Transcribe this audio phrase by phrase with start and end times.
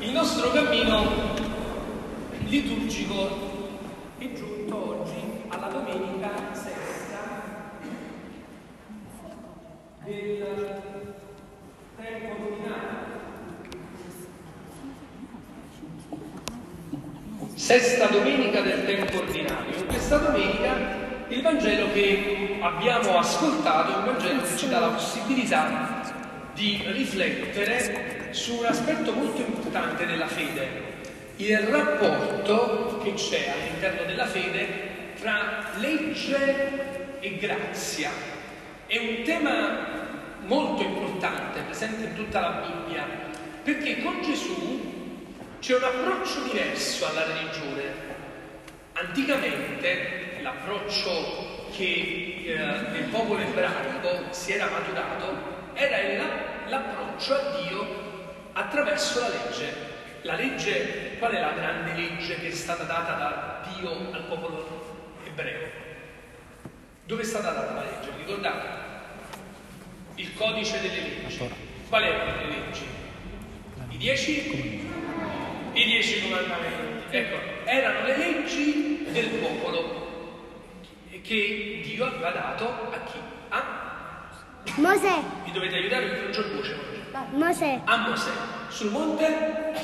[0.00, 1.34] Il nostro cammino
[2.46, 3.68] liturgico
[4.16, 7.42] è giunto oggi alla domenica sesta
[10.02, 10.82] del
[11.96, 12.98] tempo ordinario.
[17.54, 19.76] Sesta domenica del tempo ordinario.
[19.76, 20.76] In questa domenica
[21.28, 26.18] il Vangelo che abbiamo ascoltato è un Vangelo che ci dà la possibilità
[26.60, 30.68] di riflettere su un aspetto molto importante della fede,
[31.36, 38.10] il rapporto che c'è all'interno della fede tra legge e grazia.
[38.84, 39.86] È un tema
[40.44, 43.06] molto importante, presente in tutta la Bibbia,
[43.62, 45.16] perché con Gesù
[45.60, 48.08] c'è un approccio diverso alla religione.
[48.92, 55.96] Anticamente l'approccio che eh, nel popolo ebraico si era maturato era
[56.70, 57.86] l'approccio a Dio
[58.52, 59.88] attraverso la legge.
[60.22, 65.18] La legge, qual è la grande legge che è stata data da Dio al popolo
[65.26, 65.68] ebreo?
[67.04, 68.10] Dove è stata data la legge?
[68.16, 68.68] Ricordate?
[70.14, 71.50] Il codice delle leggi.
[71.88, 72.86] Qual erano le leggi?
[73.88, 74.88] I dieci?
[75.72, 77.16] I dieci comandamenti.
[77.16, 80.08] Ecco, erano le leggi del popolo
[81.22, 83.29] che Dio aveva dato a chi?
[84.76, 85.22] Mosè.
[85.44, 87.36] Mi dovete aiutare perché non c'ho il voce oggi.
[87.36, 87.80] Mosè.
[87.84, 88.30] A Mosè.
[88.68, 89.78] Sul monte?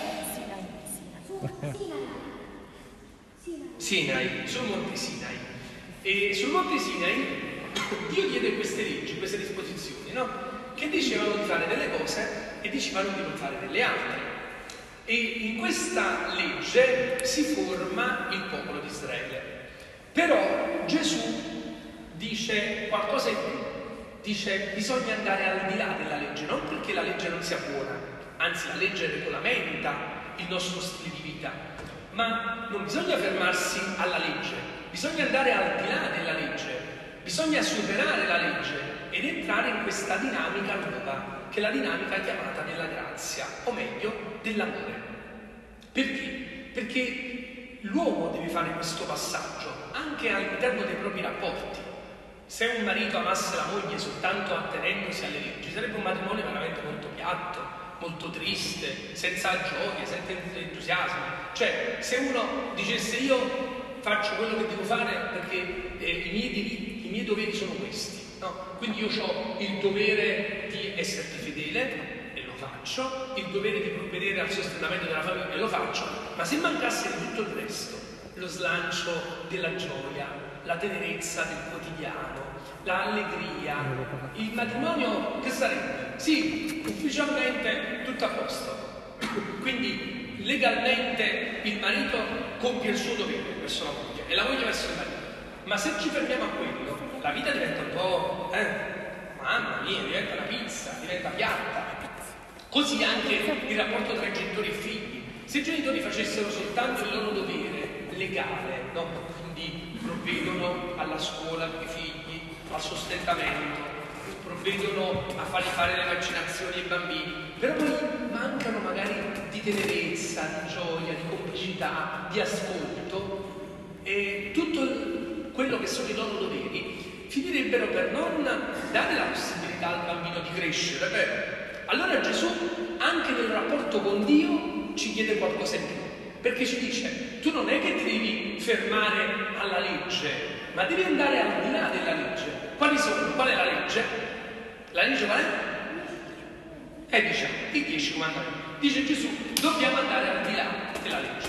[3.77, 5.37] Sinai, sul monte Sinai.
[6.03, 7.47] E sul monte Sinai
[8.09, 10.29] Dio diede queste leggi, queste disposizioni, no?
[10.75, 14.35] Che dicevano di fare delle cose e dicevano di non fare delle altre.
[15.05, 19.55] E in questa legge si forma il popolo di Israele.
[20.13, 21.21] Però Gesù
[22.15, 23.66] dice qualcosa in più,
[24.27, 27.97] dice bisogna andare al di là della legge, non perché la legge non sia buona,
[28.39, 29.95] anzi la legge regolamenta
[30.35, 31.53] il nostro stile di vita,
[32.11, 34.57] ma non bisogna fermarsi alla legge,
[34.91, 36.73] bisogna andare al di là della legge,
[37.23, 42.63] bisogna superare la legge ed entrare in questa dinamica nuova, che è la dinamica chiamata
[42.63, 45.05] della grazia, o meglio dell'amore.
[45.93, 46.71] Perché?
[46.75, 51.95] Perché l'uomo deve fare questo passaggio anche all'interno dei propri rapporti.
[52.47, 57.09] Se un marito amasse la moglie soltanto attenendosi alle leggi, sarebbe un matrimonio veramente molto
[57.09, 57.59] piatto,
[57.99, 61.23] molto triste, senza gioia, senza entusiasmo.
[61.55, 67.07] Cioè, se uno dicesse io faccio quello che devo fare perché eh, i, miei diritti,
[67.09, 68.77] i miei doveri sono questi, no?
[68.79, 74.39] quindi io ho il dovere di esserti fedele e lo faccio, il dovere di provvedere
[74.39, 76.05] al sostentamento della famiglia e lo faccio,
[76.37, 78.06] ma se mancasse tutto il resto,
[78.37, 80.27] lo slancio della gioia,
[80.65, 82.55] la tenerezza del quotidiano,
[82.85, 83.77] l'allegria.
[84.35, 86.13] Il matrimonio che sarebbe?
[86.17, 89.17] Sì, ufficialmente tutto a posto.
[89.61, 92.19] Quindi legalmente il marito
[92.59, 95.15] compie il suo dovere verso la moglie e la moglie verso il marito.
[95.65, 98.67] Ma se ci fermiamo a quello, la vita diventa un po', eh,
[99.41, 101.95] mamma mia, diventa una pizza, diventa piatta.
[102.69, 103.35] Così anche
[103.69, 105.25] il rapporto tra genitori e figli.
[105.47, 107.86] Se i genitori facessero soltanto il loro dovere,
[108.17, 109.07] legale, no?
[109.41, 112.41] quindi provvedono alla scuola dei figli,
[112.73, 113.81] al sostentamento,
[114.45, 117.89] provvedono a fargli fare le vaccinazioni ai bambini, però poi
[118.31, 119.15] mancano magari
[119.51, 123.55] di tenerezza, di gioia, di complicità, di ascolto
[124.03, 128.45] e tutto quello che sono i loro doveri finirebbero per non
[128.93, 131.11] dare la possibilità al bambino di crescere.
[131.11, 132.47] Beh, allora Gesù
[132.99, 136.06] anche nel rapporto con Dio ci chiede qualcosa in più
[136.47, 140.31] perché ci dice, tu non è che ti devi fermare alla legge,
[140.75, 142.45] ma devi andare al di là della legge.
[142.77, 143.33] Quali sono?
[143.33, 144.05] Qual è la legge?
[144.93, 145.45] La legge qual è?
[147.09, 148.59] E eh, diciamo, i dieci comandamenti.
[148.79, 149.29] Dice Gesù,
[149.61, 150.67] dobbiamo andare al di là
[151.03, 151.49] della legge.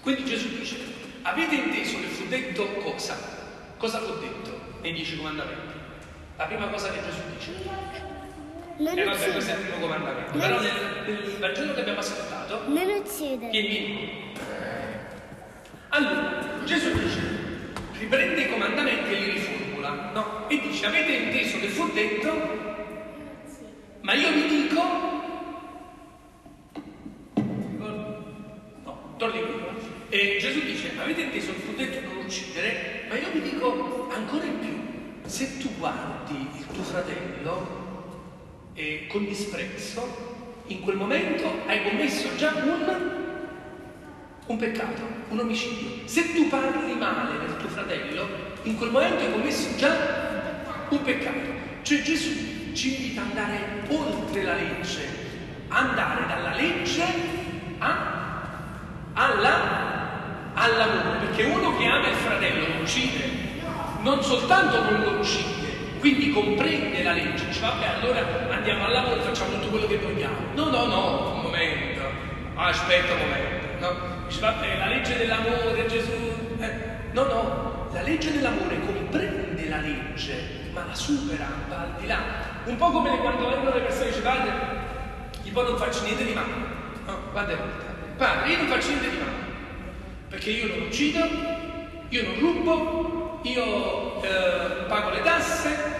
[0.00, 0.76] Quindi Gesù dice,
[1.22, 3.16] avete inteso che fu detto cosa?
[3.76, 5.74] Cosa fu detto nei dieci comandamenti?
[6.36, 7.52] La prima cosa che Gesù dice,
[8.76, 10.36] e vabbè, questo è il primo comandamento.
[10.36, 10.72] Però nel,
[11.06, 12.29] nel Vangelo che abbiamo ascoltato.
[12.50, 13.48] Non uccide.
[13.48, 14.32] Vieni, vieni.
[15.90, 17.20] Allora, Gesù dice,
[17.96, 20.48] riprende i comandamenti e li riformula, no?
[20.48, 22.32] E dice, avete inteso che fu detto,
[24.00, 24.82] ma io vi dico,
[28.82, 29.54] no, torni qui.
[30.08, 34.44] E Gesù dice, avete inteso che fu detto non uccidere, ma io vi dico ancora
[34.44, 37.78] in più, se tu guardi il tuo fratello
[38.74, 40.38] eh, con disprezzo,
[40.70, 43.00] in quel momento hai commesso già un,
[44.46, 46.06] un, peccato, un omicidio.
[46.06, 48.26] Se tu parli male del tuo fratello,
[48.62, 51.58] in quel momento hai commesso già un peccato.
[51.82, 53.58] Cioè Gesù ci invita ad andare
[53.88, 55.08] oltre la legge,
[55.68, 57.04] andare dalla legge
[57.78, 58.50] a,
[59.14, 63.28] alla, all'amore, perché uno che ama il fratello lo uccide,
[64.02, 65.59] non soltanto non lo uccide,
[66.00, 69.98] quindi comprende la legge, dice vabbè allora andiamo al lavoro e facciamo tutto quello che
[69.98, 70.36] vogliamo.
[70.54, 72.02] No, no, no, un momento,
[72.54, 74.26] aspetta un momento, no?
[74.26, 76.12] Dice vabbè la legge dell'amore, Gesù...
[76.58, 76.70] Eh,
[77.12, 82.18] no, no, la legge dell'amore comprende la legge, ma la supera, va al di là.
[82.64, 84.52] Un po' come quando vengono le persone e dice padre,
[85.42, 86.52] io non faccio niente di male.
[87.06, 87.56] No, guarda,
[88.16, 89.32] padre, io non faccio niente di male,
[90.28, 91.18] perché io non uccido,
[92.08, 92.99] io non rubo,
[93.42, 95.98] io eh, pago le tasse,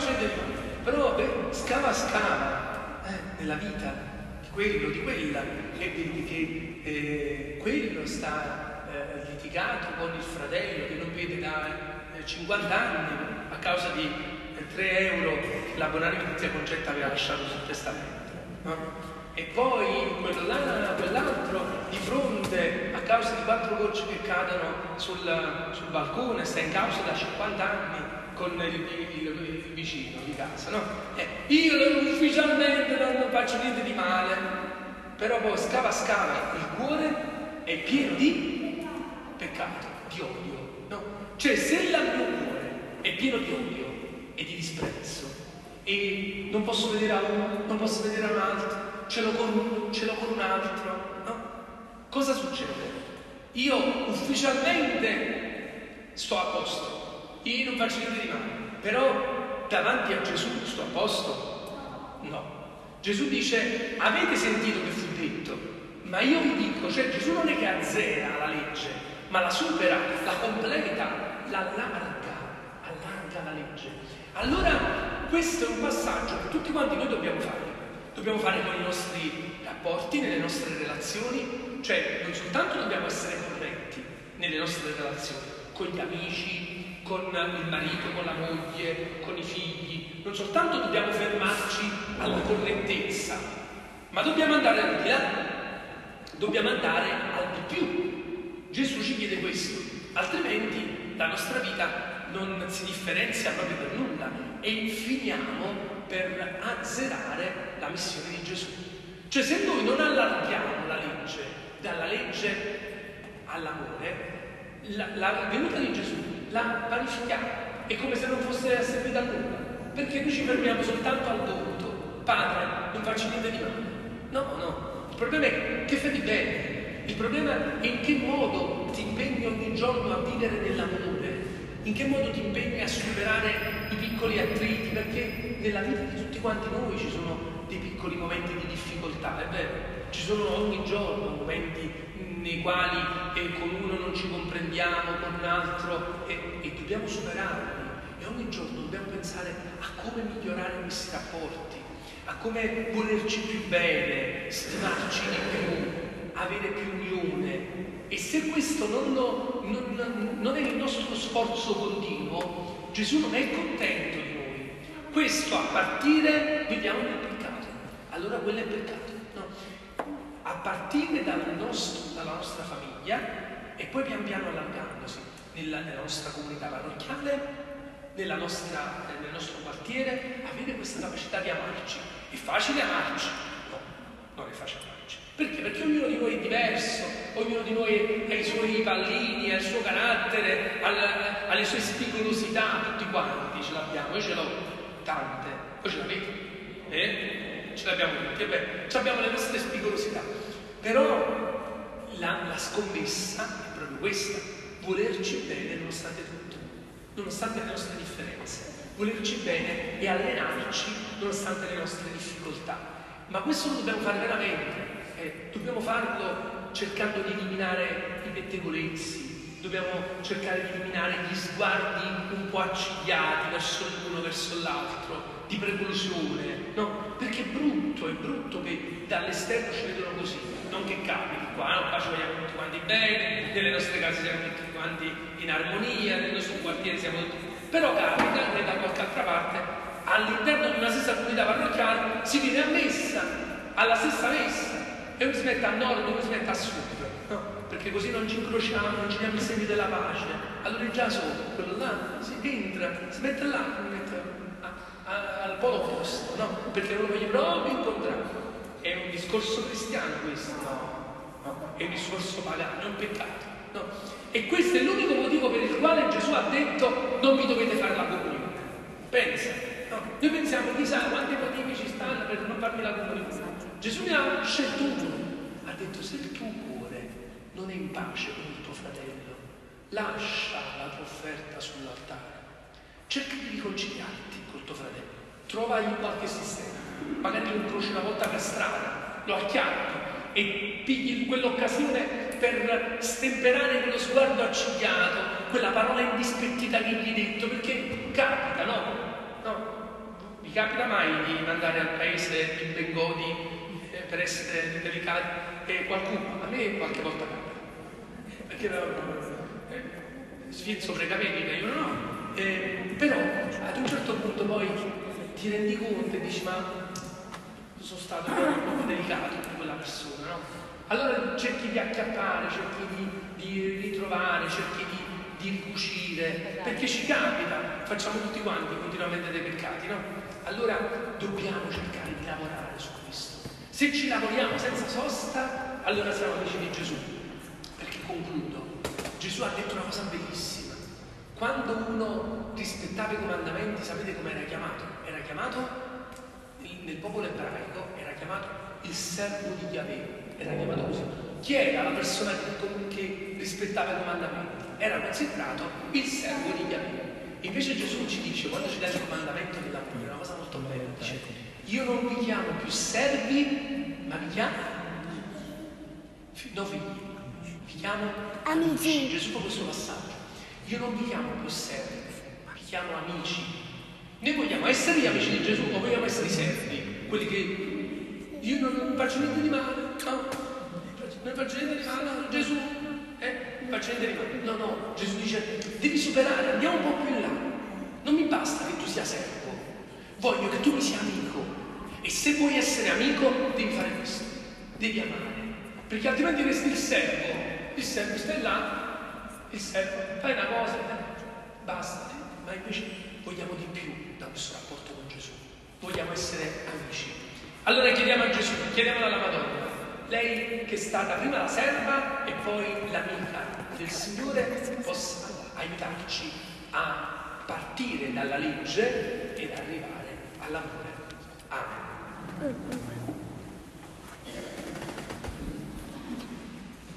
[0.00, 0.58] faccio niente di male.
[0.84, 3.92] Però beh, scava scava eh, nella vita
[4.40, 5.42] di quello, di quella,
[5.78, 11.88] e vedi che eh, quello sta eh, litigato con il fratello che non vede da
[12.24, 13.08] 50 anni
[13.50, 14.08] a causa di
[14.74, 18.30] 3 euro che la Bonaventura Concetta aveva lasciato sul testamento.
[18.62, 19.08] No?
[19.34, 19.86] E poi
[20.20, 20.59] quello là,
[23.20, 25.18] causa di quattro gocce che cadono sul,
[25.72, 27.98] sul balcone, sta in causa da 50 anni
[28.34, 30.70] con il, il, il vicino di casa.
[30.70, 30.80] No?
[31.16, 34.36] Eh, io ufficialmente non faccio niente di male,
[35.16, 38.86] però poi scava scava, il cuore è pieno di
[39.36, 40.84] peccato, di odio.
[40.88, 41.02] No?
[41.36, 43.86] Cioè se il mio cuore è pieno di odio
[44.34, 45.28] e di disprezzo
[45.84, 48.78] e non posso vedere a uno, non posso vedere a un altro,
[49.08, 51.48] ce l'ho con, ce l'ho con un altro, no?
[52.08, 53.09] Cosa succede?
[53.52, 58.44] Io ufficialmente sto a posto, io non faccio niente di male,
[58.80, 62.18] però davanti a Gesù sto a posto?
[62.22, 62.58] No.
[63.00, 65.58] Gesù dice, avete sentito che fu detto,
[66.02, 68.88] ma io vi dico, cioè Gesù non è che azzera la legge,
[69.28, 71.08] ma la supera, la completa,
[71.48, 72.36] la allarga,
[72.82, 73.88] allarga la legge.
[74.34, 74.78] Allora
[75.28, 77.68] questo è un passaggio che tutti quanti noi dobbiamo fare.
[78.14, 84.04] Dobbiamo fare con i nostri rapporti, nelle nostre relazioni, cioè non soltanto dobbiamo essere corretti
[84.36, 85.42] nelle nostre relazioni,
[85.72, 91.10] con gli amici, con il marito, con la moglie, con i figli, non soltanto dobbiamo
[91.12, 93.38] fermarci alla correttezza,
[94.10, 95.20] ma dobbiamo andare al di là,
[96.36, 98.68] dobbiamo andare al di più.
[98.70, 99.80] Gesù ci chiede questo,
[100.12, 104.30] altrimenti la nostra vita non si differenzia proprio per nulla
[104.60, 108.68] e finiamo per azzerare la missione di Gesù.
[109.28, 112.78] Cioè se noi non allarghiamo la legge dalla legge
[113.46, 114.38] all'amore,
[114.82, 116.14] la, la venuta di Gesù
[116.50, 117.46] la parifichiamo,
[117.86, 119.56] è come se non fosse servita a nulla,
[119.94, 122.22] perché noi ci fermiamo soltanto al dovuto.
[122.24, 123.88] Padre, non faccio niente di male.
[124.30, 128.90] No, no, il problema è che fai di bene, il problema è in che modo
[128.92, 133.52] ti impegni ogni giorno a vivere nell'amore, in che modo ti impegni a superare
[133.90, 138.52] i piccoli attriti, perché nella vita di tutti quanti noi ci sono dei piccoli momenti
[138.54, 139.99] di difficoltà, è vero?
[140.10, 141.88] Ci sono ogni giorno momenti
[142.40, 142.98] nei quali
[143.34, 147.88] eh, con uno non ci comprendiamo, con un altro e, e dobbiamo superarli.
[148.18, 151.76] E ogni giorno dobbiamo pensare a come migliorare questi rapporti,
[152.24, 158.08] a come volerci più bene, stimarci di più, avere più unione.
[158.08, 163.54] E se questo non, lo, non, non è il nostro sforzo continuo, Gesù non è
[163.54, 164.70] contento di noi.
[165.12, 167.66] Questo a partire, vediamo nel peccato.
[168.10, 169.09] Allora quello è peccato.
[170.62, 173.18] Partire dal nostro, dalla nostra famiglia
[173.76, 175.18] e poi pian piano allargandosi
[175.54, 177.40] nella, nella nostra comunità parrocchiale,
[178.14, 181.98] nella nostra, nel nostro quartiere, avere questa capacità di amarci.
[182.30, 183.28] È facile amarci?
[183.70, 183.78] No,
[184.34, 185.16] non è facile amarci.
[185.34, 185.62] Perché?
[185.62, 189.62] Perché ognuno di noi è diverso, ognuno di noi ha i suoi pallini, ha il
[189.62, 194.46] suo carattere, ha, ha le sue spigolosità, tutti quanti ce l'abbiamo, io ce l'ho
[195.04, 195.48] tante,
[195.80, 196.48] voi ce l'avete?
[196.90, 197.72] Eh?
[197.74, 200.20] Ce l'abbiamo tutti, beh, abbiamo le nostre spigolosità.
[200.80, 204.38] Però la, la scommessa è proprio questa,
[204.80, 206.56] volerci bene nonostante tutto,
[207.14, 208.62] nonostante le nostre differenze,
[208.96, 212.78] volerci bene e allenarci nonostante le nostre difficoltà.
[213.28, 214.64] Ma questo lo dobbiamo fare veramente,
[215.16, 219.29] eh, dobbiamo farlo cercando di eliminare i pettegolezzi,
[219.60, 219.88] dobbiamo
[220.22, 227.14] cercare di eliminare gli sguardi un po' accigliati verso l'uno, verso l'altro, di preclusione, no?
[227.18, 230.38] Perché è brutto, è brutto che dall'esterno ci vedono così,
[230.70, 231.88] non che capiti qua, no?
[231.88, 236.32] qua ci vogliamo tutti quanti bene, nelle nostre case siamo tutti quanti in armonia, nel
[236.32, 237.48] nostro quartiere siamo tutti...
[237.70, 239.58] Però capita che da qualche altra parte,
[240.04, 243.22] all'interno di una stessa comunità parrocchiale, si viene a messa,
[243.74, 244.78] alla stessa messa,
[245.18, 246.99] e uno si mette a nord uno si mette a sud?
[247.70, 250.26] Perché così non ci incrociamo, non ci diamo i segni della pace.
[250.62, 254.22] Allora è già sopra, quello là, si entra, si mette là, si mette
[254.60, 254.68] a,
[255.04, 256.48] a, al polo opposto, no?
[256.72, 258.38] Perché non lo voglio proprio incontrare.
[258.80, 261.74] È un discorso cristiano questo, no?
[261.76, 263.44] è un discorso pagano, è un peccato.
[263.72, 263.82] No?
[264.32, 267.94] E questo è l'unico motivo per il quale Gesù ha detto non vi dovete fare
[267.94, 268.52] la comunione.
[269.10, 269.50] Pensa,
[269.90, 270.00] no?
[270.18, 273.28] Noi pensiamo chissà quanti motivi ci stanno per non farmi la comunione.
[273.78, 275.28] Gesù ne ha scelto uno.
[275.66, 276.69] Ha detto se il tuo cuore
[277.60, 279.36] non è in pace con il tuo fratello,
[279.90, 282.38] lascia la tua offerta sull'altare.
[283.06, 285.18] Cerca di riconciliarti col tuo fratello.
[285.46, 286.78] Trovagli qualche sistema.
[287.20, 289.98] Magari lo incroci una volta per strada, lo acchiappi
[290.32, 297.48] e pigli quell'occasione per stemperare quello sguardo accigliato, quella parola indispettita che gli hai detto,
[297.48, 298.82] perché capita, no?
[299.42, 299.78] no?
[300.40, 303.34] Vi capita mai di mandare al paese in Bengodi
[303.90, 306.42] eh, per essere delicati e qualcuno?
[306.42, 307.49] A me qualche volta capita,
[308.60, 308.68] perché
[309.70, 312.08] eh, sfizzo precavedica, io no.
[312.34, 314.68] Eh, però ad un certo punto poi
[315.34, 316.88] ti rendi conto e dici ma
[317.80, 320.38] sono stato un po' delicato con quella persona, no?
[320.88, 324.96] Allora cerchi di acchiappare, cerchi di, di ritrovare, cerchi di,
[325.38, 329.96] di ricucire, perché ci capita, facciamo tutti quanti continuamente dei peccati, no?
[330.44, 333.48] Allora dobbiamo cercare di lavorare su questo.
[333.70, 337.19] Se ci lavoriamo senza sosta, allora siamo amici di Gesù.
[338.10, 338.80] Concludo,
[339.18, 340.74] Gesù ha detto una cosa bellissima.
[341.36, 344.82] Quando uno rispettava i comandamenti, sapete come era chiamato?
[345.06, 345.88] Era chiamato
[346.82, 348.48] nel popolo ebraico era chiamato
[348.82, 351.02] il servo di Yahweh, era chiamato così.
[351.40, 354.64] Chi era la persona che, che rispettava i comandamenti?
[354.78, 355.62] Era considerato
[355.92, 357.08] il servo di Yahweh.
[357.42, 361.18] Invece Gesù ci dice, quando ci dà il comandamento dell'amore, una cosa molto bella, dice,
[361.64, 364.56] io non vi chiamo più servi, ma vi chiamo,
[366.54, 367.09] no figli,
[367.72, 368.10] vi chiamo
[368.44, 369.08] amici.
[369.10, 370.18] Gesù fa questo passaggio.
[370.66, 371.98] Io non vi chiamo più servi,
[372.44, 373.42] ma vi chiamo amici.
[374.20, 376.82] Noi vogliamo essere gli amici di Gesù o vogliamo essere i servi?
[377.08, 379.74] Quelli che io non faccio niente di male,
[380.04, 380.28] no?
[381.22, 382.56] Non faccio niente di male, Gesù,
[383.18, 383.34] eh?
[383.68, 384.44] Faccio niente di male.
[384.44, 387.28] No, no, Gesù dice, devi superare, andiamo un po' più in là.
[388.02, 389.52] Non mi basta che tu sia servo,
[390.18, 391.58] voglio che tu mi sia amico.
[392.02, 394.24] E se vuoi essere amico, devi fare questo,
[394.76, 395.28] devi amare.
[395.88, 397.39] Perché altrimenti resti il servo.
[397.80, 400.76] Il servo là, il servo, fai una cosa,
[401.64, 402.10] basta.
[402.44, 402.84] Ma invece
[403.22, 405.30] vogliamo di più da questo rapporto con Gesù.
[405.80, 407.10] Vogliamo essere amici.
[407.62, 409.66] Allora chiediamo a Gesù, chiediamo alla Madonna,
[410.08, 413.46] lei che è stata prima la serva e poi l'amica
[413.78, 414.42] del Signore,
[414.82, 416.30] possa aiutarci
[416.72, 420.88] a partire dalla legge ed arrivare all'amore.
[421.48, 422.79] Amen.